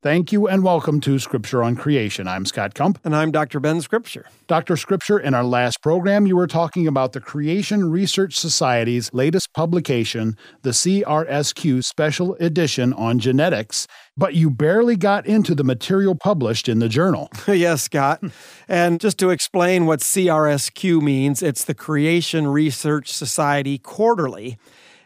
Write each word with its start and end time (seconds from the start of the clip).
Thank 0.00 0.30
you 0.30 0.46
and 0.46 0.62
welcome 0.62 1.00
to 1.00 1.18
Scripture 1.18 1.60
on 1.60 1.74
Creation. 1.74 2.28
I'm 2.28 2.44
Scott 2.44 2.72
Kump. 2.72 3.00
And 3.02 3.16
I'm 3.16 3.32
Dr. 3.32 3.58
Ben 3.58 3.80
Scripture. 3.80 4.26
Dr. 4.46 4.76
Scripture, 4.76 5.18
in 5.18 5.34
our 5.34 5.42
last 5.42 5.82
program, 5.82 6.24
you 6.24 6.36
were 6.36 6.46
talking 6.46 6.86
about 6.86 7.14
the 7.14 7.20
Creation 7.20 7.90
Research 7.90 8.38
Society's 8.38 9.12
latest 9.12 9.52
publication, 9.54 10.36
the 10.62 10.70
CRSQ 10.70 11.82
Special 11.82 12.36
Edition 12.36 12.92
on 12.92 13.18
Genetics, 13.18 13.88
but 14.16 14.34
you 14.34 14.50
barely 14.50 14.94
got 14.94 15.26
into 15.26 15.52
the 15.52 15.64
material 15.64 16.14
published 16.14 16.68
in 16.68 16.78
the 16.78 16.88
journal. 16.88 17.28
yes, 17.48 17.82
Scott. 17.82 18.22
and 18.68 19.00
just 19.00 19.18
to 19.18 19.30
explain 19.30 19.84
what 19.84 19.98
CRSQ 19.98 21.02
means, 21.02 21.42
it's 21.42 21.64
the 21.64 21.74
Creation 21.74 22.46
Research 22.46 23.12
Society 23.12 23.78
Quarterly. 23.78 24.58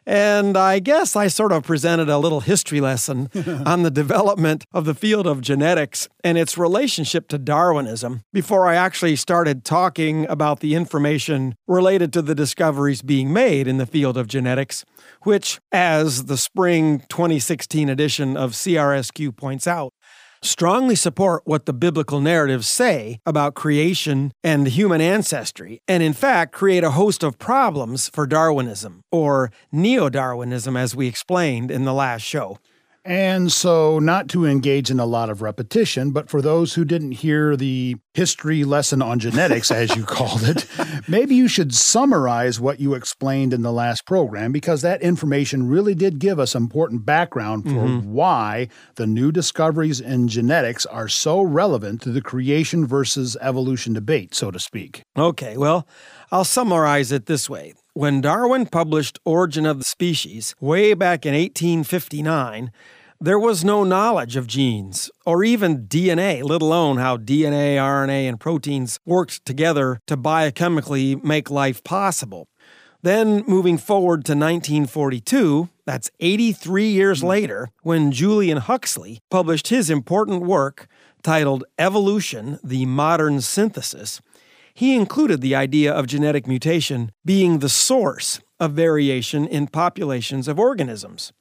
And 0.06 0.56
I 0.56 0.78
guess 0.78 1.14
I 1.14 1.28
sort 1.28 1.52
of 1.52 1.62
presented 1.62 2.08
a 2.08 2.18
little 2.18 2.40
history 2.40 2.80
lesson 2.80 3.30
on 3.66 3.82
the 3.82 3.90
development 3.90 4.64
of 4.72 4.84
the 4.84 4.94
field 4.94 5.26
of 5.26 5.40
genetics 5.40 6.08
and 6.24 6.36
its 6.36 6.58
relationship 6.58 7.28
to 7.28 7.38
Darwinism 7.38 8.22
before 8.32 8.66
I 8.66 8.74
actually 8.74 9.16
started 9.16 9.64
talking 9.64 10.26
about 10.28 10.60
the 10.60 10.74
information 10.74 11.54
related 11.66 12.12
to 12.14 12.22
the 12.22 12.34
discoveries 12.34 13.02
being 13.02 13.32
made 13.32 13.68
in 13.68 13.78
the 13.78 13.86
field 13.86 14.16
of 14.16 14.26
genetics, 14.26 14.84
which, 15.22 15.60
as 15.70 16.24
the 16.24 16.36
spring 16.36 17.00
2016 17.08 17.88
edition 17.88 18.36
of 18.36 18.52
CRSQ 18.52 19.36
points 19.36 19.66
out, 19.66 19.92
strongly 20.42 20.94
support 20.94 21.42
what 21.44 21.66
the 21.66 21.72
biblical 21.72 22.20
narratives 22.20 22.66
say 22.66 23.20
about 23.24 23.54
creation 23.54 24.32
and 24.42 24.66
human 24.66 25.00
ancestry, 25.00 25.80
and 25.86 26.02
in 26.02 26.12
fact 26.12 26.52
create 26.52 26.84
a 26.84 26.90
host 26.90 27.22
of 27.22 27.38
problems 27.38 28.08
for 28.08 28.26
Darwinism, 28.26 29.02
or 29.10 29.50
neo 29.70 30.08
Darwinism, 30.08 30.76
as 30.76 30.96
we 30.96 31.06
explained 31.06 31.70
in 31.70 31.84
the 31.84 31.94
last 31.94 32.22
show. 32.22 32.58
And 33.04 33.50
so, 33.50 33.98
not 33.98 34.28
to 34.28 34.46
engage 34.46 34.88
in 34.88 35.00
a 35.00 35.06
lot 35.06 35.28
of 35.28 35.42
repetition, 35.42 36.12
but 36.12 36.30
for 36.30 36.40
those 36.40 36.74
who 36.74 36.84
didn't 36.84 37.12
hear 37.12 37.56
the 37.56 37.96
history 38.14 38.62
lesson 38.62 39.02
on 39.02 39.18
genetics, 39.18 39.72
as 39.72 39.96
you 39.96 40.04
called 40.06 40.44
it, 40.44 40.66
maybe 41.08 41.34
you 41.34 41.48
should 41.48 41.74
summarize 41.74 42.60
what 42.60 42.78
you 42.78 42.94
explained 42.94 43.52
in 43.52 43.62
the 43.62 43.72
last 43.72 44.06
program 44.06 44.52
because 44.52 44.82
that 44.82 45.02
information 45.02 45.66
really 45.66 45.96
did 45.96 46.20
give 46.20 46.38
us 46.38 46.54
important 46.54 47.04
background 47.04 47.64
for 47.64 47.70
mm-hmm. 47.70 48.12
why 48.12 48.68
the 48.94 49.06
new 49.06 49.32
discoveries 49.32 50.00
in 50.00 50.28
genetics 50.28 50.86
are 50.86 51.08
so 51.08 51.42
relevant 51.42 52.02
to 52.02 52.10
the 52.10 52.22
creation 52.22 52.86
versus 52.86 53.36
evolution 53.40 53.92
debate, 53.94 54.32
so 54.32 54.52
to 54.52 54.60
speak. 54.60 55.02
Okay, 55.18 55.56
well, 55.56 55.88
I'll 56.30 56.44
summarize 56.44 57.10
it 57.10 57.26
this 57.26 57.50
way. 57.50 57.74
When 57.94 58.22
Darwin 58.22 58.66
published 58.66 59.18
Origin 59.26 59.66
of 59.66 59.78
the 59.78 59.84
Species 59.84 60.54
way 60.60 60.94
back 60.94 61.26
in 61.26 61.34
1859, 61.34 62.70
there 63.22 63.38
was 63.38 63.64
no 63.64 63.84
knowledge 63.84 64.34
of 64.34 64.48
genes 64.48 65.08
or 65.24 65.44
even 65.44 65.86
DNA, 65.86 66.42
let 66.42 66.60
alone 66.60 66.96
how 66.96 67.16
DNA, 67.16 67.76
RNA, 67.76 68.28
and 68.28 68.40
proteins 68.40 68.98
worked 69.06 69.46
together 69.46 70.00
to 70.08 70.16
biochemically 70.16 71.22
make 71.22 71.48
life 71.48 71.84
possible. 71.84 72.48
Then, 73.00 73.44
moving 73.46 73.78
forward 73.78 74.24
to 74.24 74.32
1942, 74.32 75.68
that's 75.86 76.10
83 76.18 76.88
years 76.88 77.20
hmm. 77.20 77.28
later, 77.28 77.68
when 77.82 78.10
Julian 78.10 78.58
Huxley 78.58 79.20
published 79.30 79.68
his 79.68 79.88
important 79.88 80.42
work 80.42 80.88
titled 81.22 81.62
Evolution 81.78 82.58
The 82.64 82.86
Modern 82.86 83.40
Synthesis, 83.40 84.20
he 84.74 84.96
included 84.96 85.40
the 85.40 85.54
idea 85.54 85.92
of 85.92 86.08
genetic 86.08 86.48
mutation 86.48 87.12
being 87.24 87.60
the 87.60 87.68
source 87.68 88.40
of 88.58 88.72
variation 88.72 89.46
in 89.46 89.68
populations 89.68 90.48
of 90.48 90.58
organisms. 90.58 91.32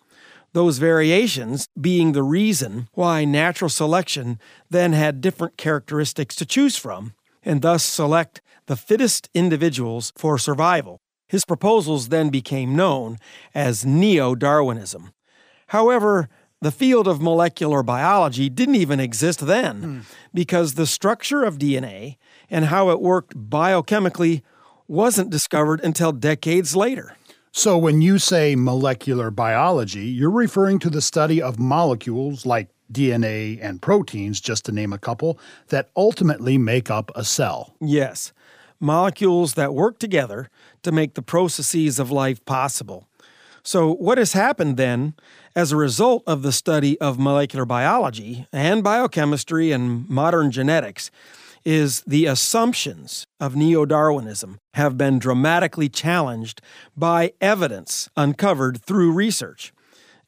Those 0.53 0.79
variations 0.79 1.67
being 1.79 2.11
the 2.11 2.23
reason 2.23 2.89
why 2.93 3.23
natural 3.23 3.69
selection 3.69 4.39
then 4.69 4.93
had 4.93 5.21
different 5.21 5.57
characteristics 5.57 6.35
to 6.35 6.45
choose 6.45 6.75
from, 6.77 7.13
and 7.43 7.61
thus 7.61 7.83
select 7.83 8.41
the 8.67 8.75
fittest 8.75 9.29
individuals 9.33 10.11
for 10.17 10.37
survival. 10.37 10.99
His 11.27 11.45
proposals 11.45 12.09
then 12.09 12.29
became 12.29 12.75
known 12.75 13.17
as 13.55 13.85
Neo 13.85 14.35
Darwinism. 14.35 15.11
However, 15.67 16.27
the 16.61 16.71
field 16.71 17.07
of 17.07 17.21
molecular 17.21 17.81
biology 17.81 18.49
didn't 18.49 18.75
even 18.75 18.99
exist 18.99 19.45
then 19.47 19.81
mm. 19.81 20.01
because 20.33 20.73
the 20.73 20.85
structure 20.85 21.43
of 21.43 21.57
DNA 21.57 22.17
and 22.49 22.65
how 22.65 22.89
it 22.89 23.01
worked 23.01 23.35
biochemically 23.49 24.41
wasn't 24.87 25.29
discovered 25.29 25.79
until 25.81 26.11
decades 26.11 26.75
later. 26.75 27.15
So, 27.53 27.77
when 27.77 28.01
you 28.01 28.17
say 28.17 28.55
molecular 28.55 29.29
biology, 29.29 30.05
you're 30.05 30.31
referring 30.31 30.79
to 30.79 30.89
the 30.89 31.01
study 31.01 31.41
of 31.41 31.59
molecules 31.59 32.45
like 32.45 32.69
DNA 32.89 33.59
and 33.61 33.81
proteins, 33.81 34.39
just 34.39 34.63
to 34.65 34.71
name 34.71 34.93
a 34.93 34.97
couple, 34.97 35.37
that 35.67 35.89
ultimately 35.97 36.57
make 36.57 36.89
up 36.89 37.11
a 37.13 37.25
cell. 37.25 37.75
Yes, 37.81 38.31
molecules 38.79 39.55
that 39.55 39.73
work 39.73 39.99
together 39.99 40.49
to 40.83 40.93
make 40.93 41.15
the 41.15 41.21
processes 41.21 41.99
of 41.99 42.09
life 42.09 42.43
possible. 42.45 43.09
So, 43.63 43.95
what 43.95 44.17
has 44.17 44.31
happened 44.31 44.77
then 44.77 45.13
as 45.53 45.73
a 45.73 45.77
result 45.77 46.23
of 46.25 46.43
the 46.43 46.53
study 46.53 46.97
of 47.01 47.19
molecular 47.19 47.65
biology 47.65 48.47
and 48.53 48.81
biochemistry 48.81 49.73
and 49.73 50.07
modern 50.09 50.51
genetics 50.51 51.11
is 51.65 52.01
the 52.07 52.25
assumptions 52.25 53.25
of 53.39 53.55
neo 53.55 53.85
Darwinism 53.85 54.57
have 54.73 54.97
been 54.97 55.19
dramatically 55.19 55.89
challenged 55.89 56.61
by 56.95 57.33
evidence 57.41 58.09
uncovered 58.15 58.81
through 58.81 59.11
research. 59.11 59.73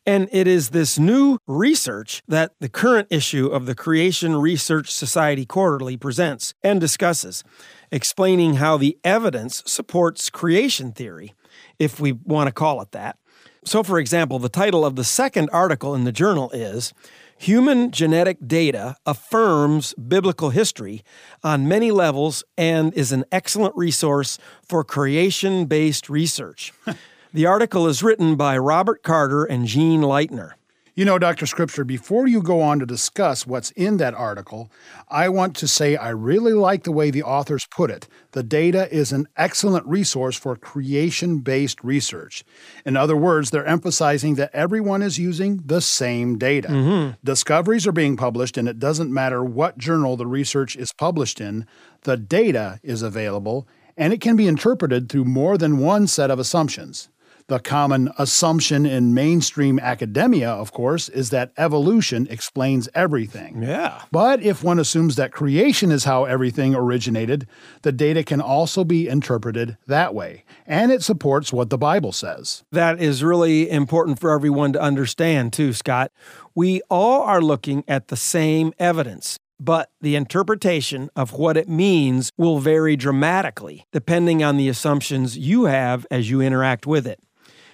And 0.06 0.28
it 0.34 0.48
is 0.48 0.70
this 0.70 1.00
new 1.00 1.38
research 1.48 2.22
that 2.28 2.52
the 2.60 2.68
current 2.68 3.08
issue 3.10 3.48
of 3.48 3.66
the 3.66 3.76
Creation 3.76 4.36
Research 4.36 4.92
Society 4.92 5.46
Quarterly 5.46 5.96
presents 5.96 6.54
and 6.62 6.82
discusses, 6.82 7.44
explaining 7.90 8.56
how 8.56 8.76
the 8.76 8.98
evidence 9.06 9.64
supports 9.66 10.30
creation 10.30 10.92
theory, 10.92 11.34
if 11.80 12.02
we 12.02 12.12
want 12.12 12.48
to 12.48 12.52
call 12.52 12.82
it 12.82 12.92
that. 12.92 13.18
So, 13.66 13.82
for 13.82 13.98
example, 13.98 14.40
the 14.40 14.50
title 14.50 14.86
of 14.86 14.98
the 14.98 15.06
second 15.06 15.50
article 15.54 15.96
in 15.96 16.04
the 16.04 16.12
journal 16.12 16.52
is 16.52 16.94
Human 17.38 17.92
genetic 17.92 18.38
data 18.46 18.96
affirms 19.06 19.94
biblical 19.96 20.52
history 20.52 21.04
on 21.44 21.68
many 21.68 21.92
levels 21.92 22.44
and 22.58 22.94
is 22.94 23.12
an 23.12 23.26
excellent 23.32 23.76
resource 23.76 24.38
for 24.62 24.84
creation 24.84 25.66
based 25.66 26.10
research. 26.10 26.74
the 27.34 27.46
article 27.46 27.88
is 27.88 28.04
written 28.04 28.36
by 28.36 28.58
Robert 28.58 29.04
Carter 29.04 29.44
and 29.44 29.66
Jean 29.66 30.02
Lightner. 30.02 30.54
You 30.96 31.06
know, 31.06 31.18
Dr. 31.18 31.48
Scripture, 31.48 31.84
before 31.84 32.28
you 32.28 32.40
go 32.40 32.62
on 32.62 32.78
to 32.78 32.86
discuss 32.86 33.48
what's 33.48 33.72
in 33.72 33.98
that 33.98 34.14
article, 34.14 34.72
I 35.10 35.28
want 35.28 35.56
to 35.56 35.68
say 35.68 35.96
I 35.96 36.10
really 36.10 36.54
like 36.54 36.84
the 36.84 36.92
way 36.92 37.10
the 37.10 37.24
authors 37.24 37.66
put 37.72 37.90
it. 37.90 38.08
The 38.34 38.44
data 38.44 38.94
is 38.94 39.12
an 39.12 39.28
excellent 39.36 39.88
resource 39.88 40.38
for 40.38 40.56
creation 40.56 41.40
based 41.40 41.84
research. 41.84 42.44
In 42.86 42.96
other 42.96 43.18
words, 43.18 43.50
they're 43.50 43.66
emphasizing 43.66 44.36
that 44.36 44.52
everyone 44.54 45.02
is 45.02 45.18
using 45.18 45.62
the 45.66 45.82
same 45.82 46.38
data. 46.38 46.68
Mm-hmm. 46.68 47.16
Discoveries 47.24 47.88
are 47.88 47.92
being 47.92 48.16
published, 48.16 48.56
and 48.56 48.70
it 48.70 48.78
doesn't 48.78 49.12
matter 49.12 49.44
what 49.44 49.80
journal 49.80 50.16
the 50.16 50.28
research 50.28 50.76
is 50.76 50.94
published 50.94 51.42
in, 51.42 51.66
the 52.04 52.18
data 52.18 52.80
is 52.84 53.02
available, 53.02 53.68
and 53.98 54.14
it 54.14 54.22
can 54.22 54.36
be 54.36 54.48
interpreted 54.48 55.10
through 55.10 55.26
more 55.26 55.58
than 55.58 55.80
one 55.80 56.06
set 56.06 56.30
of 56.30 56.38
assumptions. 56.38 57.10
The 57.48 57.60
common 57.60 58.10
assumption 58.18 58.86
in 58.86 59.14
mainstream 59.14 59.80
academia, 59.80 60.50
of 60.50 60.72
course, 60.72 61.10
is 61.10 61.30
that 61.32 61.52
evolution 61.58 62.28
explains 62.30 62.90
everything. 62.96 63.62
Yeah. 63.62 64.04
But 64.12 64.42
if 64.42 64.64
one 64.64 64.80
assumes 64.80 65.16
that 65.16 65.32
creation 65.32 65.92
is 65.92 66.06
how 66.06 66.26
everything 66.26 66.74
originated, 66.74 67.48
the 67.82 67.92
data 67.92 68.24
can 68.24 68.42
also 68.42 68.84
be 68.84 69.08
interpreted 69.08 69.78
that 69.88 70.14
way. 70.14 70.44
And 70.66 70.92
it 70.92 71.04
supports 71.04 71.52
what 71.52 71.70
the 71.70 71.78
Bible 71.78 72.12
says. 72.12 72.64
That 72.72 73.02
is 73.02 73.24
really 73.24 73.70
important 73.70 74.20
for 74.20 74.32
everyone 74.32 74.74
to 74.74 74.82
understand, 74.82 75.54
too, 75.54 75.74
Scott. 75.74 76.12
We 76.56 76.82
all 76.90 77.22
are 77.24 77.42
looking 77.42 77.84
at 77.88 78.08
the 78.08 78.18
same 78.18 78.74
evidence 78.80 79.38
but 79.60 79.92
the 80.02 80.16
interpretation 80.16 81.10
of 81.16 81.34
what 81.34 81.56
it 81.56 81.70
means 81.70 82.32
will 82.38 82.60
vary 82.60 82.98
dramatically 82.98 83.86
depending 83.94 84.44
on 84.44 84.58
the 84.58 84.68
assumptions 84.68 85.38
you 85.38 85.66
have 85.66 86.06
as 86.12 86.30
you 86.30 86.42
interact 86.42 86.86
with 86.86 87.08
it. 87.08 87.20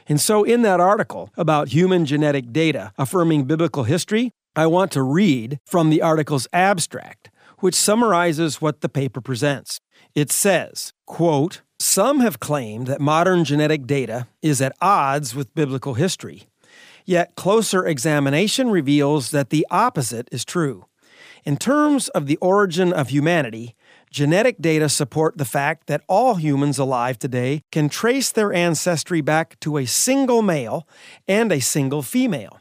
And 0.10 0.20
so, 0.20 0.44
in 0.44 0.64
that 0.64 0.80
article 0.80 1.30
about 1.38 1.70
human 1.70 2.04
genetic 2.04 2.52
data 2.52 2.92
affirming 2.98 3.44
biblical 3.44 3.84
history, 3.84 4.32
I 4.56 4.66
want 4.66 4.92
to 4.94 5.04
read 5.04 5.60
from 5.68 5.92
the 5.92 6.02
article's 6.02 6.48
abstract, 6.52 7.30
which 7.60 7.76
summarizes 7.76 8.60
what 8.60 8.82
the 8.82 8.90
paper 8.90 9.22
presents. 9.22 9.80
It 10.16 10.32
says, 10.32 10.94
quote, 11.06 11.62
Some 11.80 12.22
have 12.22 12.40
claimed 12.40 12.88
that 12.88 13.00
modern 13.00 13.44
genetic 13.44 13.86
data 13.86 14.28
is 14.42 14.62
at 14.62 14.76
odds 14.82 15.36
with 15.36 15.54
biblical 15.54 15.94
history. 15.94 16.48
Yet 17.06 17.36
closer 17.36 17.86
examination 17.86 18.72
reveals 18.72 19.30
that 19.30 19.52
the 19.52 19.66
opposite 19.70 20.28
is 20.32 20.44
true. 20.44 20.86
In 21.46 21.56
terms 21.56 22.10
of 22.10 22.26
the 22.26 22.38
origin 22.38 22.92
of 22.92 23.10
humanity, 23.10 23.76
Genetic 24.12 24.60
data 24.60 24.90
support 24.90 25.38
the 25.38 25.46
fact 25.46 25.86
that 25.86 26.02
all 26.08 26.36
humans 26.36 26.80
alive 26.80 27.20
today 27.20 27.62
can 27.72 27.90
trace 27.90 28.32
their 28.32 28.52
ancestry 28.52 29.22
back 29.22 29.60
to 29.60 29.78
a 29.78 29.86
single 29.86 30.42
male 30.42 30.88
and 31.28 31.52
a 31.52 31.60
single 31.60 32.02
female. 32.02 32.60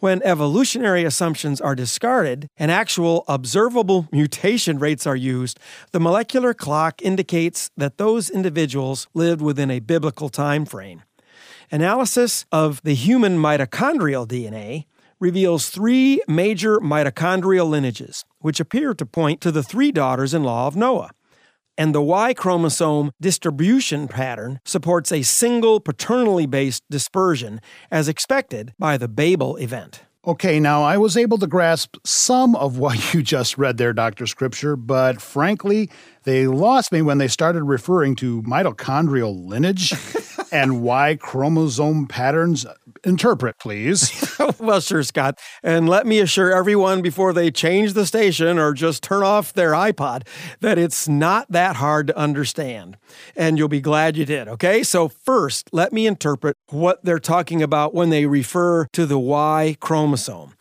When 0.00 0.22
evolutionary 0.22 1.04
assumptions 1.04 1.60
are 1.60 1.74
discarded 1.74 2.48
and 2.58 2.70
actual 2.70 3.24
observable 3.26 4.06
mutation 4.12 4.78
rates 4.78 5.06
are 5.06 5.16
used, 5.16 5.58
the 5.92 6.00
molecular 6.00 6.52
clock 6.52 7.00
indicates 7.00 7.70
that 7.76 7.96
those 7.96 8.28
individuals 8.28 9.06
lived 9.14 9.40
within 9.40 9.70
a 9.70 9.78
biblical 9.78 10.28
time 10.28 10.66
frame. 10.66 11.02
Analysis 11.70 12.44
of 12.52 12.82
the 12.82 12.94
human 12.94 13.38
mitochondrial 13.38 14.26
DNA 14.28 14.84
reveals 15.22 15.70
three 15.70 16.20
major 16.26 16.80
mitochondrial 16.80 17.70
lineages, 17.70 18.24
which 18.40 18.58
appear 18.58 18.92
to 18.92 19.06
point 19.06 19.40
to 19.40 19.52
the 19.52 19.62
three 19.62 19.92
daughters 19.92 20.34
in 20.34 20.42
law 20.42 20.66
of 20.66 20.74
Noah. 20.74 21.10
And 21.78 21.94
the 21.94 22.02
Y 22.02 22.34
chromosome 22.34 23.12
distribution 23.20 24.08
pattern 24.08 24.58
supports 24.64 25.12
a 25.12 25.22
single 25.22 25.78
paternally 25.78 26.46
based 26.46 26.82
dispersion, 26.90 27.60
as 27.90 28.08
expected 28.08 28.74
by 28.80 28.98
the 28.98 29.08
Babel 29.08 29.56
event. 29.56 30.02
Okay, 30.24 30.60
now 30.60 30.82
I 30.82 30.98
was 30.98 31.16
able 31.16 31.38
to 31.38 31.46
grasp 31.46 31.96
some 32.04 32.54
of 32.56 32.78
what 32.78 33.14
you 33.14 33.22
just 33.22 33.56
read 33.56 33.76
there, 33.76 33.92
Dr. 33.92 34.26
Scripture, 34.26 34.74
but 34.74 35.22
frankly, 35.22 35.88
they 36.24 36.48
lost 36.48 36.90
me 36.90 37.00
when 37.00 37.18
they 37.18 37.28
started 37.28 37.62
referring 37.62 38.16
to 38.16 38.42
mitochondrial 38.42 39.46
lineage 39.46 39.92
and 40.52 40.82
Y 40.82 41.16
chromosome 41.16 42.06
patterns. 42.06 42.66
Interpret, 43.02 43.58
please. 43.58 44.36
well, 44.60 44.80
sure, 44.80 45.02
Scott. 45.02 45.40
And 45.62 45.88
let 45.88 46.06
me 46.06 46.20
assure 46.20 46.52
everyone 46.52 47.00
before 47.02 47.32
they 47.32 47.50
change 47.50 47.94
the 47.94 48.06
station 48.06 48.58
or 48.58 48.74
just 48.74 49.02
turn 49.02 49.22
off 49.22 49.52
their 49.52 49.72
iPod 49.72 50.26
that 50.60 50.78
it's 50.78 51.08
not 51.08 51.50
that 51.50 51.76
hard 51.76 52.06
to 52.08 52.16
understand. 52.16 52.98
And 53.34 53.58
you'll 53.58 53.68
be 53.68 53.80
glad 53.80 54.16
you 54.16 54.26
did, 54.26 54.46
okay? 54.46 54.82
So, 54.82 55.08
first, 55.08 55.70
let 55.72 55.92
me 55.92 56.06
interpret 56.06 56.56
what 56.68 57.02
they're 57.04 57.18
talking 57.18 57.62
about 57.62 57.94
when 57.94 58.10
they 58.10 58.26
refer 58.26 58.86
to 58.92 59.06
the 59.06 59.18
Y 59.18 59.76
chromosome. 59.80 60.54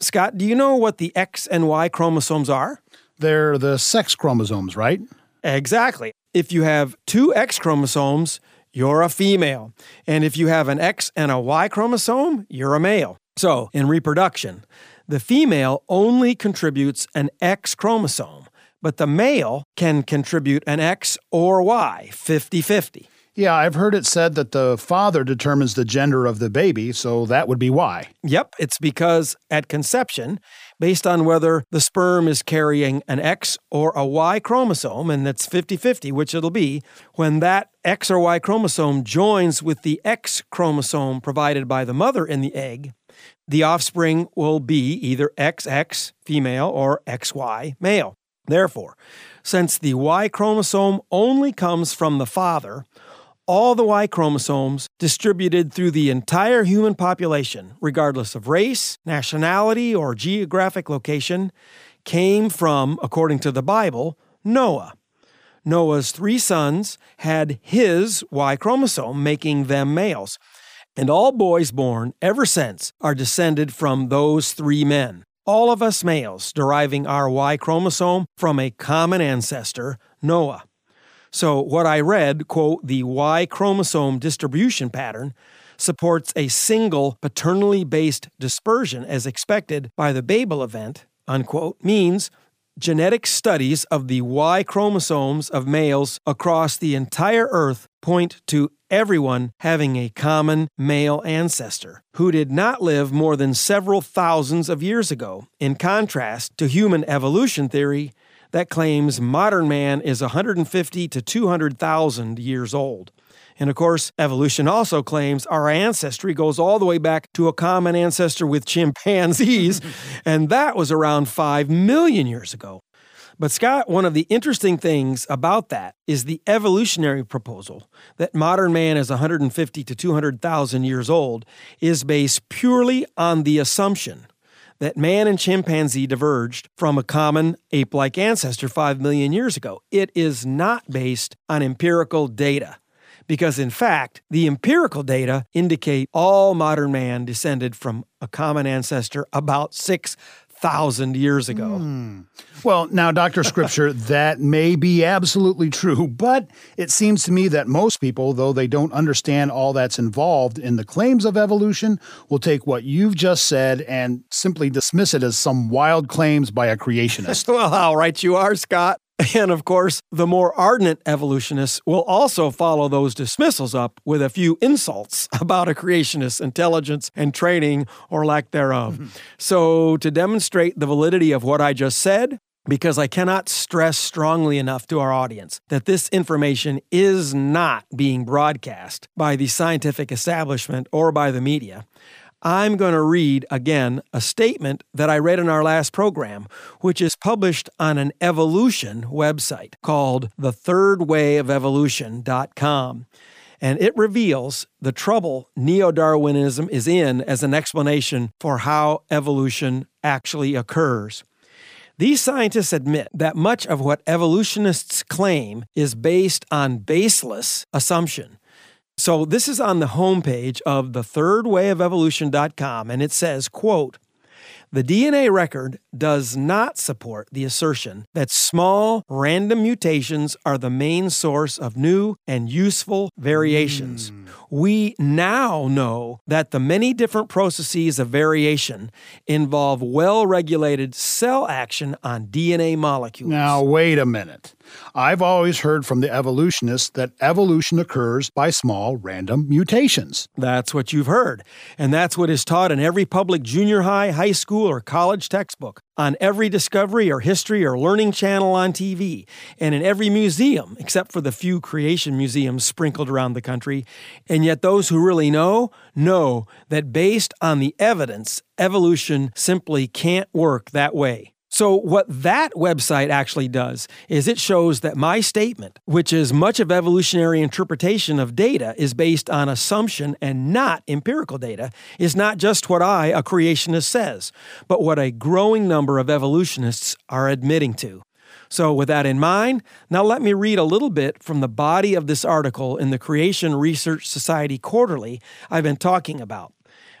Scott, 0.00 0.38
do 0.38 0.44
you 0.44 0.54
know 0.54 0.76
what 0.76 0.98
the 0.98 1.14
X 1.16 1.46
and 1.46 1.68
Y 1.68 1.88
chromosomes 1.88 2.48
are? 2.48 2.80
They're 3.18 3.58
the 3.58 3.78
sex 3.78 4.14
chromosomes, 4.14 4.76
right? 4.76 5.00
Exactly. 5.44 6.12
If 6.32 6.52
you 6.52 6.62
have 6.62 6.96
two 7.06 7.34
X 7.34 7.58
chromosomes, 7.58 8.40
you're 8.72 9.02
a 9.02 9.08
female. 9.08 9.72
And 10.06 10.24
if 10.24 10.36
you 10.36 10.48
have 10.48 10.68
an 10.68 10.80
X 10.80 11.10
and 11.16 11.30
a 11.30 11.38
Y 11.38 11.68
chromosome, 11.68 12.46
you're 12.48 12.74
a 12.74 12.80
male. 12.80 13.18
So, 13.36 13.70
in 13.72 13.88
reproduction, 13.88 14.64
the 15.08 15.20
female 15.20 15.82
only 15.88 16.34
contributes 16.34 17.06
an 17.14 17.30
X 17.40 17.74
chromosome, 17.74 18.46
but 18.80 18.98
the 18.98 19.06
male 19.06 19.64
can 19.76 20.02
contribute 20.02 20.62
an 20.66 20.80
X 20.80 21.18
or 21.30 21.62
Y 21.62 22.10
50 22.12 22.60
50. 22.60 23.08
Yeah, 23.34 23.54
I've 23.54 23.74
heard 23.74 23.94
it 23.94 24.04
said 24.04 24.34
that 24.34 24.52
the 24.52 24.76
father 24.76 25.24
determines 25.24 25.72
the 25.74 25.86
gender 25.86 26.26
of 26.26 26.38
the 26.38 26.50
baby, 26.50 26.92
so 26.92 27.24
that 27.26 27.48
would 27.48 27.58
be 27.58 27.70
why. 27.70 28.08
Yep, 28.22 28.56
it's 28.58 28.76
because 28.76 29.36
at 29.50 29.68
conception, 29.68 30.38
based 30.82 31.06
on 31.06 31.24
whether 31.24 31.64
the 31.70 31.80
sperm 31.80 32.26
is 32.26 32.42
carrying 32.42 33.04
an 33.06 33.20
X 33.20 33.56
or 33.70 33.92
a 33.94 34.04
Y 34.04 34.40
chromosome, 34.40 35.10
and 35.10 35.24
that's 35.24 35.46
50 35.46 35.76
50, 35.76 36.10
which 36.10 36.34
it'll 36.34 36.50
be, 36.50 36.82
when 37.14 37.38
that 37.38 37.68
X 37.84 38.10
or 38.10 38.18
Y 38.18 38.40
chromosome 38.40 39.04
joins 39.04 39.62
with 39.62 39.82
the 39.82 40.00
X 40.04 40.42
chromosome 40.50 41.20
provided 41.20 41.68
by 41.68 41.84
the 41.84 41.94
mother 41.94 42.26
in 42.26 42.40
the 42.40 42.52
egg, 42.56 42.94
the 43.46 43.62
offspring 43.62 44.26
will 44.34 44.58
be 44.58 44.94
either 44.94 45.30
XX 45.38 46.10
female 46.26 46.66
or 46.66 47.00
XY 47.06 47.76
male. 47.78 48.16
Therefore, 48.48 48.96
since 49.44 49.78
the 49.78 49.94
Y 49.94 50.28
chromosome 50.28 51.00
only 51.12 51.52
comes 51.52 51.92
from 51.92 52.18
the 52.18 52.26
father, 52.26 52.84
all 53.52 53.74
the 53.74 53.84
Y 53.84 54.06
chromosomes 54.06 54.88
distributed 54.98 55.74
through 55.74 55.90
the 55.90 56.08
entire 56.08 56.64
human 56.64 56.94
population, 56.94 57.74
regardless 57.82 58.34
of 58.34 58.48
race, 58.48 58.96
nationality, 59.04 59.94
or 59.94 60.14
geographic 60.14 60.88
location, 60.88 61.52
came 62.06 62.48
from, 62.48 62.98
according 63.02 63.38
to 63.38 63.52
the 63.52 63.62
Bible, 63.62 64.18
Noah. 64.42 64.94
Noah's 65.66 66.12
three 66.12 66.38
sons 66.38 66.96
had 67.18 67.58
his 67.60 68.24
Y 68.30 68.56
chromosome, 68.56 69.22
making 69.22 69.64
them 69.64 69.92
males. 69.92 70.38
And 70.96 71.10
all 71.10 71.30
boys 71.30 71.72
born 71.72 72.14
ever 72.22 72.46
since 72.46 72.94
are 73.02 73.14
descended 73.14 73.70
from 73.74 74.08
those 74.08 74.54
three 74.54 74.82
men. 74.82 75.26
All 75.44 75.70
of 75.70 75.82
us 75.82 76.02
males 76.02 76.54
deriving 76.54 77.06
our 77.06 77.28
Y 77.28 77.58
chromosome 77.58 78.24
from 78.34 78.58
a 78.58 78.70
common 78.70 79.20
ancestor, 79.20 79.98
Noah. 80.22 80.64
So, 81.32 81.60
what 81.60 81.86
I 81.86 82.00
read, 82.00 82.46
quote, 82.46 82.86
the 82.86 83.02
Y 83.02 83.46
chromosome 83.46 84.18
distribution 84.18 84.90
pattern 84.90 85.32
supports 85.78 86.32
a 86.36 86.48
single 86.48 87.16
paternally 87.22 87.84
based 87.84 88.28
dispersion 88.38 89.04
as 89.04 89.26
expected 89.26 89.90
by 89.96 90.12
the 90.12 90.22
Babel 90.22 90.62
event, 90.62 91.06
unquote, 91.26 91.78
means 91.82 92.30
genetic 92.78 93.26
studies 93.26 93.84
of 93.84 94.08
the 94.08 94.20
Y 94.20 94.62
chromosomes 94.62 95.48
of 95.48 95.66
males 95.66 96.20
across 96.26 96.76
the 96.76 96.94
entire 96.94 97.48
Earth 97.50 97.86
point 98.02 98.42
to 98.46 98.70
everyone 98.90 99.52
having 99.60 99.96
a 99.96 100.10
common 100.10 100.68
male 100.76 101.22
ancestor 101.24 102.02
who 102.16 102.30
did 102.30 102.52
not 102.52 102.82
live 102.82 103.10
more 103.10 103.36
than 103.36 103.54
several 103.54 104.02
thousands 104.02 104.68
of 104.68 104.82
years 104.82 105.10
ago, 105.10 105.46
in 105.58 105.74
contrast 105.76 106.56
to 106.58 106.66
human 106.66 107.04
evolution 107.08 107.70
theory 107.70 108.12
that 108.52 108.70
claims 108.70 109.20
modern 109.20 109.66
man 109.66 110.00
is 110.00 110.20
150 110.20 111.08
to 111.08 111.22
200,000 111.22 112.38
years 112.38 112.72
old. 112.72 113.10
And 113.58 113.68
of 113.68 113.76
course, 113.76 114.12
evolution 114.18 114.68
also 114.68 115.02
claims 115.02 115.46
our 115.46 115.68
ancestry 115.68 116.34
goes 116.34 116.58
all 116.58 116.78
the 116.78 116.86
way 116.86 116.98
back 116.98 117.32
to 117.34 117.48
a 117.48 117.52
common 117.52 117.94
ancestor 117.94 118.46
with 118.46 118.64
chimpanzees, 118.64 119.80
and 120.24 120.48
that 120.48 120.76
was 120.76 120.90
around 120.90 121.28
5 121.28 121.68
million 121.68 122.26
years 122.26 122.54
ago. 122.54 122.82
But, 123.38 123.50
Scott, 123.50 123.88
one 123.88 124.04
of 124.04 124.14
the 124.14 124.26
interesting 124.28 124.76
things 124.78 125.26
about 125.28 125.68
that 125.70 125.96
is 126.06 126.24
the 126.24 126.40
evolutionary 126.46 127.24
proposal 127.24 127.90
that 128.18 128.34
modern 128.34 128.72
man 128.72 128.96
is 128.96 129.10
150 129.10 129.84
to 129.84 129.94
200,000 129.94 130.84
years 130.84 131.10
old 131.10 131.44
is 131.80 132.04
based 132.04 132.48
purely 132.48 133.06
on 133.16 133.42
the 133.42 133.58
assumption 133.58 134.26
that 134.82 134.96
man 134.96 135.28
and 135.28 135.38
chimpanzee 135.38 136.08
diverged 136.08 136.68
from 136.76 136.98
a 136.98 137.04
common 137.04 137.56
ape 137.70 137.94
like 137.94 138.18
ancestor 138.18 138.68
5 138.68 139.00
million 139.00 139.32
years 139.32 139.56
ago. 139.56 139.80
It 139.92 140.10
is 140.12 140.44
not 140.44 140.90
based 140.90 141.36
on 141.48 141.62
empirical 141.62 142.26
data. 142.26 142.78
Because 143.28 143.60
in 143.60 143.70
fact, 143.70 144.22
the 144.28 144.48
empirical 144.48 145.04
data 145.04 145.46
indicate 145.52 146.08
all 146.12 146.54
modern 146.54 146.90
man 146.90 147.24
descended 147.24 147.76
from 147.76 148.04
a 148.20 148.26
common 148.26 148.66
ancestor 148.66 149.24
about 149.32 149.72
six 149.72 150.16
thousand 150.62 151.16
years 151.16 151.48
ago. 151.48 151.78
Mm. 151.80 152.26
Well, 152.64 152.86
now, 152.86 153.10
Dr. 153.10 153.42
Scripture, 153.42 153.92
that 154.14 154.38
may 154.38 154.76
be 154.76 155.04
absolutely 155.04 155.68
true, 155.68 156.06
but 156.06 156.48
it 156.76 156.92
seems 156.92 157.24
to 157.24 157.32
me 157.32 157.48
that 157.48 157.66
most 157.66 158.00
people, 158.00 158.32
though 158.32 158.52
they 158.52 158.68
don't 158.68 158.92
understand 158.92 159.50
all 159.50 159.72
that's 159.72 159.98
involved 159.98 160.60
in 160.60 160.76
the 160.76 160.84
claims 160.84 161.24
of 161.24 161.36
evolution, 161.36 161.98
will 162.28 162.38
take 162.38 162.64
what 162.64 162.84
you've 162.84 163.16
just 163.16 163.48
said 163.48 163.80
and 163.82 164.22
simply 164.30 164.70
dismiss 164.70 165.12
it 165.12 165.24
as 165.24 165.36
some 165.36 165.68
wild 165.68 166.08
claims 166.08 166.52
by 166.52 166.68
a 166.68 166.76
creationist. 166.76 167.48
well, 167.52 167.68
how 167.68 167.94
right 167.94 168.22
you 168.22 168.36
are, 168.36 168.54
Scott. 168.54 169.01
And 169.34 169.50
of 169.50 169.64
course, 169.64 170.02
the 170.10 170.26
more 170.26 170.58
ardent 170.58 171.00
evolutionists 171.06 171.80
will 171.86 172.02
also 172.02 172.50
follow 172.50 172.88
those 172.88 173.14
dismissals 173.14 173.74
up 173.74 174.00
with 174.04 174.22
a 174.22 174.28
few 174.28 174.58
insults 174.60 175.28
about 175.40 175.68
a 175.68 175.74
creationist's 175.74 176.40
intelligence 176.40 177.10
and 177.14 177.34
training 177.34 177.86
or 178.10 178.24
lack 178.24 178.50
thereof. 178.50 178.94
Mm-hmm. 178.94 179.06
So, 179.38 179.96
to 179.98 180.10
demonstrate 180.10 180.78
the 180.78 180.86
validity 180.86 181.32
of 181.32 181.42
what 181.42 181.60
I 181.60 181.72
just 181.72 181.98
said, 181.98 182.38
because 182.68 182.98
I 182.98 183.08
cannot 183.08 183.48
stress 183.48 183.98
strongly 183.98 184.58
enough 184.58 184.86
to 184.88 185.00
our 185.00 185.12
audience 185.12 185.60
that 185.68 185.84
this 185.84 186.08
information 186.10 186.80
is 186.90 187.34
not 187.34 187.84
being 187.94 188.24
broadcast 188.24 189.08
by 189.16 189.34
the 189.34 189.48
scientific 189.48 190.12
establishment 190.12 190.86
or 190.92 191.10
by 191.10 191.30
the 191.32 191.40
media. 191.40 191.86
I'm 192.42 192.76
going 192.76 192.94
to 192.94 193.02
read 193.02 193.46
again 193.50 194.02
a 194.12 194.20
statement 194.20 194.84
that 194.92 195.08
I 195.08 195.18
read 195.18 195.38
in 195.38 195.48
our 195.48 195.62
last 195.62 195.92
program, 195.92 196.48
which 196.80 197.00
is 197.00 197.14
published 197.14 197.70
on 197.78 197.98
an 197.98 198.10
evolution 198.20 199.04
website 199.04 199.74
called 199.80 200.30
thethirdwayofevolution.com. 200.40 203.06
And 203.60 203.80
it 203.80 203.96
reveals 203.96 204.66
the 204.80 204.90
trouble 204.90 205.50
neo 205.54 205.92
Darwinism 205.92 206.68
is 206.70 206.88
in 206.88 207.20
as 207.20 207.44
an 207.44 207.54
explanation 207.54 208.32
for 208.40 208.58
how 208.58 209.02
evolution 209.08 209.86
actually 210.02 210.56
occurs. 210.56 211.22
These 211.96 212.20
scientists 212.20 212.72
admit 212.72 213.06
that 213.14 213.36
much 213.36 213.64
of 213.68 213.80
what 213.80 214.02
evolutionists 214.04 215.04
claim 215.04 215.64
is 215.76 215.94
based 215.94 216.44
on 216.50 216.78
baseless 216.78 217.66
assumption. 217.72 218.38
So 218.96 219.24
this 219.24 219.48
is 219.48 219.60
on 219.60 219.80
the 219.80 219.86
homepage 219.86 220.60
of 220.62 220.92
the 220.92 221.02
thirdwayofevolution.com 221.02 222.90
and 222.90 223.02
it 223.02 223.12
says, 223.12 223.48
quote, 223.48 223.98
the 224.70 224.82
DNA 224.82 225.30
record 225.30 225.78
does 225.94 226.34
not 226.34 226.78
support 226.78 227.28
the 227.30 227.44
assertion 227.44 228.06
that 228.14 228.30
small, 228.30 229.02
random 229.08 229.62
mutations 229.62 230.34
are 230.46 230.56
the 230.56 230.70
main 230.70 231.10
source 231.10 231.58
of 231.58 231.76
new 231.76 232.16
and 232.26 232.50
useful 232.50 233.10
variations. 233.18 234.10
Mm. 234.10 234.28
We 234.52 234.94
now 234.98 235.66
know 235.66 236.20
that 236.26 236.50
the 236.50 236.60
many 236.60 236.92
different 236.92 237.30
processes 237.30 237.98
of 237.98 238.08
variation 238.08 238.90
involve 239.26 239.80
well 239.80 240.26
regulated 240.26 240.94
cell 240.94 241.48
action 241.48 241.96
on 242.04 242.26
DNA 242.26 242.76
molecules. 242.76 243.30
Now, 243.30 243.62
wait 243.62 243.98
a 243.98 244.04
minute. 244.04 244.54
I've 244.94 245.22
always 245.22 245.60
heard 245.60 245.86
from 245.86 246.00
the 246.00 246.12
evolutionists 246.12 246.90
that 246.90 247.12
evolution 247.20 247.78
occurs 247.78 248.30
by 248.30 248.50
small 248.50 248.96
random 248.96 249.48
mutations. 249.48 250.28
That's 250.36 250.74
what 250.74 250.92
you've 250.92 251.06
heard. 251.06 251.42
And 251.78 251.92
that's 251.92 252.18
what 252.18 252.30
is 252.30 252.44
taught 252.44 252.72
in 252.72 252.78
every 252.78 253.04
public 253.06 253.42
junior 253.42 253.82
high, 253.82 254.10
high 254.10 254.32
school, 254.32 254.66
or 254.66 254.80
college 254.80 255.28
textbook, 255.28 255.80
on 255.96 256.16
every 256.20 256.48
discovery 256.48 257.10
or 257.10 257.20
history 257.20 257.64
or 257.64 257.78
learning 257.78 258.12
channel 258.12 258.54
on 258.54 258.72
TV, 258.72 259.26
and 259.58 259.74
in 259.74 259.82
every 259.82 260.08
museum, 260.08 260.76
except 260.78 261.12
for 261.12 261.20
the 261.20 261.32
few 261.32 261.60
creation 261.60 262.16
museums 262.16 262.64
sprinkled 262.64 263.10
around 263.10 263.34
the 263.34 263.42
country. 263.42 263.84
And 264.42 264.46
yet, 264.48 264.60
those 264.60 264.88
who 264.88 264.98
really 264.98 265.30
know 265.30 265.70
know 265.94 266.46
that 266.68 266.92
based 266.92 267.32
on 267.40 267.60
the 267.60 267.76
evidence, 267.78 268.42
evolution 268.58 269.30
simply 269.36 269.86
can't 269.86 270.28
work 270.32 270.72
that 270.72 270.96
way. 270.96 271.32
So, 271.48 271.76
what 271.76 272.06
that 272.08 272.54
website 272.54 273.08
actually 273.10 273.46
does 273.46 273.86
is 274.08 274.26
it 274.26 274.40
shows 274.40 274.80
that 274.80 274.96
my 274.96 275.20
statement, 275.20 275.78
which 275.84 276.12
is 276.12 276.32
much 276.32 276.58
of 276.58 276.72
evolutionary 276.72 277.40
interpretation 277.40 278.18
of 278.18 278.34
data, 278.34 278.74
is 278.76 278.94
based 278.94 279.30
on 279.30 279.48
assumption 279.48 280.16
and 280.20 280.52
not 280.52 280.82
empirical 280.88 281.38
data, 281.38 281.70
is 282.00 282.16
not 282.16 282.36
just 282.36 282.68
what 282.68 282.82
I, 282.82 283.06
a 283.06 283.22
creationist, 283.22 283.84
says, 283.84 284.32
but 284.66 284.82
what 284.82 284.98
a 284.98 285.12
growing 285.12 285.68
number 285.68 286.00
of 286.00 286.10
evolutionists 286.10 286.96
are 287.08 287.28
admitting 287.28 287.74
to. 287.74 288.02
So, 288.52 288.74
with 288.74 288.88
that 288.88 289.06
in 289.06 289.18
mind, 289.18 289.62
now 289.88 290.02
let 290.02 290.20
me 290.20 290.34
read 290.34 290.58
a 290.58 290.62
little 290.62 290.90
bit 290.90 291.22
from 291.22 291.40
the 291.40 291.48
body 291.48 291.94
of 291.94 292.06
this 292.06 292.22
article 292.22 292.76
in 292.76 292.90
the 292.90 292.98
Creation 292.98 293.54
Research 293.54 294.06
Society 294.06 294.58
Quarterly 294.58 295.22
I've 295.50 295.64
been 295.64 295.78
talking 295.78 296.20
about. 296.20 296.52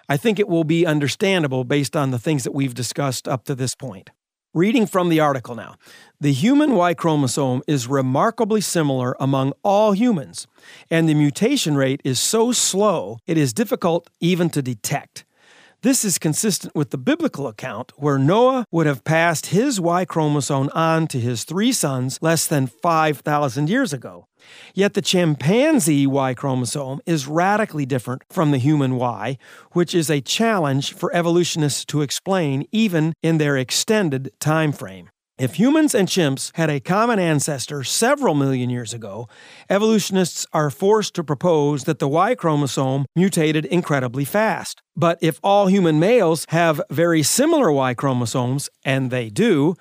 I 0.08 0.16
think 0.16 0.38
it 0.38 0.48
will 0.48 0.64
be 0.64 0.86
understandable 0.86 1.64
based 1.64 1.94
on 1.94 2.10
the 2.10 2.18
things 2.18 2.44
that 2.44 2.54
we've 2.54 2.72
discussed 2.72 3.28
up 3.28 3.44
to 3.44 3.54
this 3.54 3.74
point. 3.74 4.08
Reading 4.54 4.86
from 4.86 5.10
the 5.10 5.20
article 5.20 5.54
now. 5.54 5.74
The 6.18 6.32
human 6.32 6.72
Y 6.72 6.94
chromosome 6.94 7.60
is 7.66 7.86
remarkably 7.86 8.62
similar 8.62 9.14
among 9.20 9.52
all 9.62 9.92
humans, 9.92 10.46
and 10.90 11.06
the 11.06 11.12
mutation 11.12 11.74
rate 11.74 12.00
is 12.02 12.18
so 12.18 12.52
slow 12.52 13.18
it 13.26 13.36
is 13.36 13.52
difficult 13.52 14.08
even 14.20 14.48
to 14.48 14.62
detect. 14.62 15.26
This 15.82 16.04
is 16.04 16.16
consistent 16.16 16.76
with 16.76 16.90
the 16.90 16.96
biblical 16.96 17.48
account 17.48 17.90
where 17.96 18.16
Noah 18.16 18.66
would 18.70 18.86
have 18.86 19.02
passed 19.02 19.46
his 19.46 19.80
Y 19.80 20.04
chromosome 20.04 20.70
on 20.72 21.08
to 21.08 21.18
his 21.18 21.42
three 21.42 21.72
sons 21.72 22.20
less 22.22 22.46
than 22.46 22.68
5,000 22.68 23.68
years 23.68 23.92
ago. 23.92 24.28
Yet 24.74 24.94
the 24.94 25.02
chimpanzee 25.02 26.06
Y 26.06 26.34
chromosome 26.34 27.00
is 27.04 27.26
radically 27.26 27.84
different 27.84 28.22
from 28.30 28.52
the 28.52 28.58
human 28.58 28.94
Y, 28.94 29.38
which 29.72 29.92
is 29.92 30.08
a 30.08 30.20
challenge 30.20 30.92
for 30.94 31.12
evolutionists 31.12 31.84
to 31.86 32.02
explain 32.02 32.64
even 32.70 33.12
in 33.20 33.38
their 33.38 33.56
extended 33.56 34.30
time 34.38 34.70
frame. 34.70 35.10
If 35.38 35.54
humans 35.54 35.94
and 35.94 36.06
chimps 36.08 36.54
had 36.56 36.68
a 36.68 36.78
common 36.78 37.18
ancestor 37.18 37.82
several 37.84 38.34
million 38.34 38.68
years 38.68 38.92
ago, 38.92 39.28
evolutionists 39.70 40.46
are 40.52 40.68
forced 40.68 41.14
to 41.14 41.24
propose 41.24 41.84
that 41.84 42.00
the 42.00 42.06
Y 42.06 42.34
chromosome 42.34 43.06
mutated 43.16 43.64
incredibly 43.64 44.26
fast. 44.26 44.82
But 44.94 45.16
if 45.22 45.40
all 45.42 45.68
human 45.68 45.98
males 45.98 46.44
have 46.50 46.82
very 46.90 47.22
similar 47.22 47.72
Y 47.72 47.94
chromosomes, 47.94 48.68
and 48.84 49.10
they 49.10 49.30
do, 49.30 49.74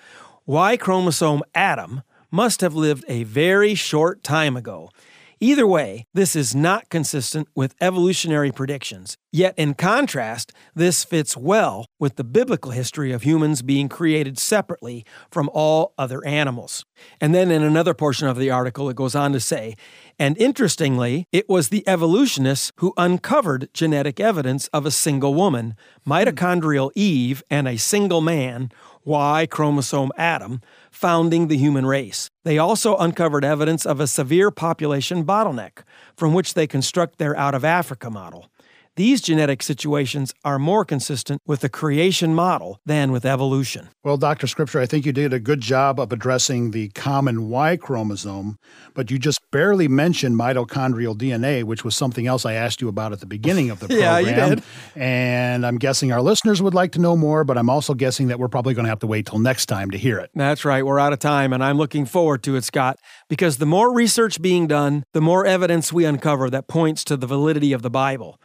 Y 0.45 0.77
chromosome 0.77 1.43
Adam 1.53 2.01
must 2.31 2.61
have 2.61 2.73
lived 2.73 3.03
a 3.09 3.25
very 3.25 3.75
short 3.75 4.23
time 4.23 4.55
ago. 4.55 4.89
Either 5.43 5.65
way, 5.65 6.05
this 6.13 6.35
is 6.35 6.53
not 6.53 6.87
consistent 6.89 7.47
with 7.55 7.73
evolutionary 7.81 8.51
predictions. 8.51 9.17
Yet, 9.31 9.55
in 9.57 9.73
contrast, 9.73 10.53
this 10.75 11.03
fits 11.03 11.35
well 11.35 11.87
with 11.99 12.17
the 12.17 12.23
biblical 12.23 12.69
history 12.69 13.11
of 13.11 13.23
humans 13.23 13.63
being 13.63 13.89
created 13.89 14.37
separately 14.37 15.03
from 15.31 15.49
all 15.51 15.95
other 15.97 16.23
animals. 16.27 16.85
And 17.19 17.33
then 17.33 17.49
in 17.49 17.63
another 17.63 17.95
portion 17.95 18.27
of 18.27 18.37
the 18.37 18.51
article, 18.51 18.87
it 18.87 18.95
goes 18.95 19.15
on 19.15 19.33
to 19.33 19.39
say, 19.39 19.73
and 20.19 20.37
interestingly, 20.37 21.25
it 21.31 21.49
was 21.49 21.69
the 21.69 21.87
evolutionists 21.87 22.71
who 22.75 22.93
uncovered 22.95 23.67
genetic 23.73 24.19
evidence 24.19 24.67
of 24.67 24.85
a 24.85 24.91
single 24.91 25.33
woman, 25.33 25.75
mitochondrial 26.05 26.91
Eve, 26.93 27.41
and 27.49 27.67
a 27.67 27.77
single 27.77 28.21
man, 28.21 28.69
Y 29.03 29.47
chromosome 29.49 30.11
Adam, 30.17 30.61
founding 31.01 31.47
the 31.47 31.57
human 31.57 31.83
race. 31.83 32.29
They 32.43 32.59
also 32.59 32.95
uncovered 32.95 33.43
evidence 33.43 33.87
of 33.87 33.99
a 33.99 34.05
severe 34.05 34.51
population 34.51 35.25
bottleneck, 35.25 35.83
from 36.15 36.35
which 36.35 36.53
they 36.53 36.67
construct 36.67 37.17
their 37.17 37.35
out 37.35 37.55
of 37.55 37.65
Africa 37.65 38.11
model. 38.11 38.51
These 38.97 39.21
genetic 39.21 39.63
situations 39.63 40.33
are 40.43 40.59
more 40.59 40.83
consistent 40.83 41.41
with 41.47 41.61
the 41.61 41.69
creation 41.69 42.35
model 42.35 42.81
than 42.85 43.13
with 43.13 43.25
evolution. 43.25 43.87
Well, 44.03 44.17
Dr. 44.17 44.47
Scripture, 44.47 44.81
I 44.81 44.85
think 44.85 45.05
you 45.05 45.13
did 45.13 45.31
a 45.31 45.39
good 45.39 45.61
job 45.61 45.97
of 45.97 46.11
addressing 46.11 46.71
the 46.71 46.89
common 46.89 47.47
Y 47.47 47.77
chromosome, 47.77 48.57
but 48.93 49.09
you 49.09 49.17
just 49.17 49.39
barely 49.51 49.87
mentioned 49.87 50.35
mitochondrial 50.35 51.15
DNA, 51.15 51.63
which 51.63 51.85
was 51.85 51.95
something 51.95 52.27
else 52.27 52.45
I 52.45 52.53
asked 52.53 52.81
you 52.81 52.89
about 52.89 53.13
at 53.13 53.21
the 53.21 53.25
beginning 53.25 53.69
of 53.69 53.79
the 53.79 53.87
program. 53.87 54.25
yeah, 54.25 54.47
you 54.47 54.55
did. 54.55 54.63
And 54.95 55.65
I'm 55.65 55.77
guessing 55.77 56.11
our 56.11 56.21
listeners 56.21 56.61
would 56.61 56.73
like 56.73 56.91
to 56.93 56.99
know 56.99 57.15
more, 57.15 57.43
but 57.45 57.57
I'm 57.57 57.69
also 57.69 57.93
guessing 57.93 58.27
that 58.27 58.39
we're 58.39 58.49
probably 58.49 58.73
going 58.73 58.85
to 58.85 58.89
have 58.89 58.99
to 58.99 59.07
wait 59.07 59.25
till 59.25 59.39
next 59.39 59.67
time 59.67 59.91
to 59.91 59.97
hear 59.97 60.19
it. 60.19 60.31
That's 60.35 60.65
right. 60.65 60.85
We're 60.85 60.99
out 60.99 61.13
of 61.13 61.19
time, 61.19 61.53
and 61.53 61.63
I'm 61.63 61.77
looking 61.77 62.05
forward 62.05 62.43
to 62.43 62.55
it, 62.55 62.65
Scott, 62.65 62.99
because 63.29 63.57
the 63.57 63.65
more 63.65 63.93
research 63.93 64.41
being 64.41 64.67
done, 64.67 65.03
the 65.13 65.21
more 65.21 65.45
evidence 65.45 65.93
we 65.93 66.03
uncover 66.03 66.49
that 66.49 66.67
points 66.67 67.05
to 67.05 67.15
the 67.15 67.27
validity 67.27 67.71
of 67.71 67.83
the 67.83 67.89
Bible. 67.89 68.39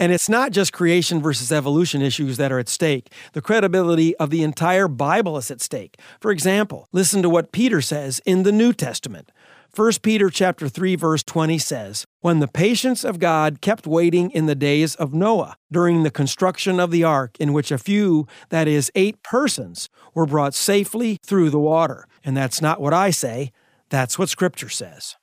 And 0.00 0.12
it's 0.12 0.30
not 0.30 0.52
just 0.52 0.72
creation 0.72 1.20
versus 1.20 1.52
evolution 1.52 2.00
issues 2.00 2.38
that 2.38 2.50
are 2.50 2.58
at 2.58 2.70
stake. 2.70 3.12
The 3.34 3.42
credibility 3.42 4.16
of 4.16 4.30
the 4.30 4.42
entire 4.42 4.88
Bible 4.88 5.36
is 5.36 5.50
at 5.50 5.60
stake. 5.60 6.00
For 6.22 6.30
example, 6.30 6.88
listen 6.90 7.20
to 7.20 7.28
what 7.28 7.52
Peter 7.52 7.82
says 7.82 8.18
in 8.24 8.42
the 8.42 8.50
New 8.50 8.72
Testament. 8.72 9.30
1 9.76 9.92
Peter 10.02 10.30
chapter 10.30 10.70
3 10.70 10.96
verse 10.96 11.22
20 11.22 11.58
says, 11.58 12.06
"When 12.22 12.40
the 12.40 12.48
patience 12.48 13.04
of 13.04 13.18
God 13.18 13.60
kept 13.60 13.86
waiting 13.86 14.30
in 14.30 14.46
the 14.46 14.54
days 14.54 14.94
of 14.94 15.12
Noah, 15.12 15.56
during 15.70 16.02
the 16.02 16.10
construction 16.10 16.80
of 16.80 16.90
the 16.90 17.04
ark 17.04 17.36
in 17.38 17.52
which 17.52 17.70
a 17.70 17.76
few, 17.76 18.26
that 18.48 18.66
is 18.66 18.90
8 18.94 19.22
persons, 19.22 19.90
were 20.14 20.24
brought 20.24 20.54
safely 20.54 21.18
through 21.22 21.50
the 21.50 21.60
water." 21.60 22.06
And 22.24 22.34
that's 22.34 22.62
not 22.62 22.80
what 22.80 22.94
I 22.94 23.10
say, 23.10 23.52
that's 23.90 24.18
what 24.18 24.30
scripture 24.30 24.70
says. 24.70 25.16